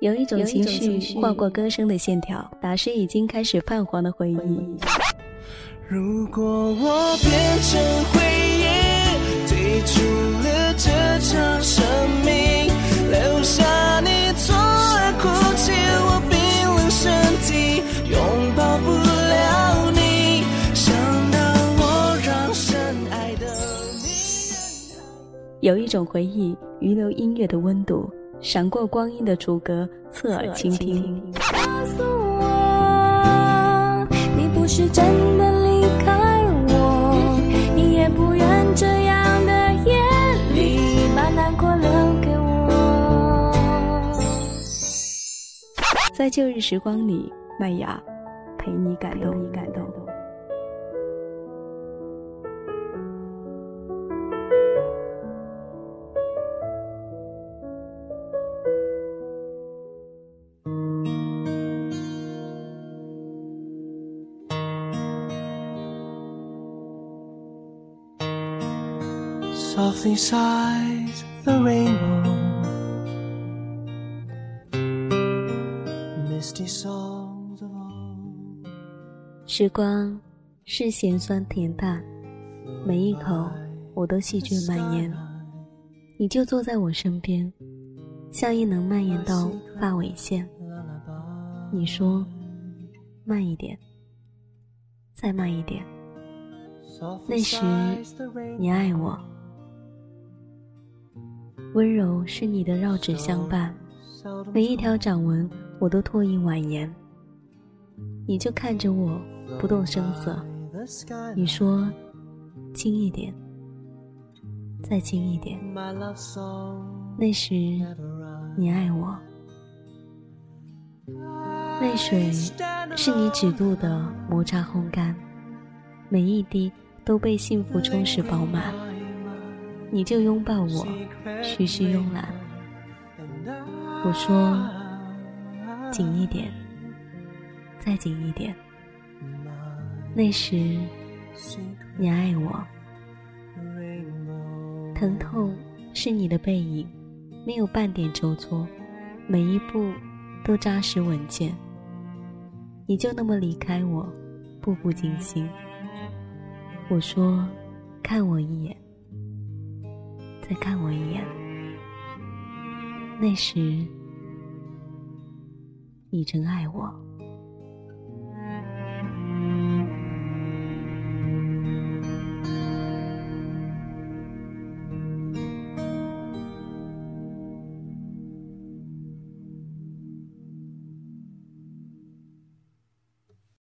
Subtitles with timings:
[0.00, 4.36] 有一种情绪划过歌声的线条，打湿已经开始泛黄的回忆。
[5.88, 7.80] 如果我变成
[8.12, 8.20] 回
[8.58, 8.64] 忆，
[9.48, 10.02] 退出
[10.42, 10.90] 了这
[11.20, 11.82] 场生
[12.26, 12.66] 命，
[13.10, 13.64] 留下
[14.00, 15.72] 你错而哭泣，
[16.04, 16.36] 我冰
[16.76, 17.10] 冷身
[17.40, 18.20] 体拥
[18.54, 20.44] 抱不了你，
[20.74, 20.94] 想
[21.30, 21.38] 到
[21.78, 21.82] 我
[22.22, 22.76] 让深
[23.10, 23.46] 爱的
[24.04, 24.06] 你。
[25.66, 28.12] 有一种回忆，遗留音乐的温度。
[28.40, 31.20] 闪过光阴的逐格，侧耳倾听。
[31.34, 32.02] 告诉
[32.38, 32.46] 我，
[34.36, 35.04] 你不是真
[35.36, 37.40] 的离开我，
[37.74, 40.00] 你也不愿这样的夜
[40.54, 42.70] 里把难过留给我。
[46.14, 48.00] 在旧日时光里，麦芽
[48.58, 49.82] 陪你感动，你感动。
[69.76, 72.32] Softly sighs the rainbow.
[76.30, 78.66] Misty songs of old
[79.44, 80.18] 时光
[80.64, 82.02] 是咸酸甜淡
[82.86, 83.50] 每一口
[83.92, 85.12] 我都细菌蔓延
[86.18, 87.52] 你就坐在我身边
[88.32, 90.48] 笑意能蔓延到发尾线。
[91.70, 92.26] 你说
[93.24, 93.78] 慢一点
[95.12, 95.84] 再慢一点。
[97.28, 97.58] 那时
[98.58, 99.18] 你爱我
[101.76, 103.74] 温柔是你的绕指相伴，
[104.50, 105.46] 每一条掌纹
[105.78, 106.90] 我都拓印婉言。
[108.26, 109.20] 你就看着我，
[109.60, 110.42] 不动声色。
[111.36, 111.86] 你说
[112.74, 113.30] ：“轻一点，
[114.84, 115.60] 再轻一点。”
[117.18, 117.54] 那时
[118.56, 119.14] 你爱我，
[121.82, 122.32] 泪水
[122.96, 125.14] 是你指肚的摩擦烘干，
[126.08, 126.72] 每一滴
[127.04, 128.72] 都被幸福充实饱满。
[129.90, 130.86] 你就拥抱我，
[131.42, 132.28] 徐徐慵懒。
[134.04, 134.68] 我说
[135.92, 136.52] ：“紧一点，
[137.78, 138.54] 再紧一点。”
[140.14, 140.56] 那时，
[141.96, 142.64] 你爱我。
[144.94, 145.54] 疼痛
[145.92, 146.88] 是你的背影，
[147.46, 148.66] 没有半点周错，
[149.26, 149.92] 每一步
[150.44, 151.54] 都扎实稳健。
[152.86, 154.08] 你就那么离开我，
[154.60, 155.48] 步步惊心。
[156.88, 157.46] 我说
[158.02, 158.76] ：“看我一眼。”
[160.48, 161.26] 再看我一眼，
[163.20, 163.58] 那时
[166.10, 166.88] 你真爱我。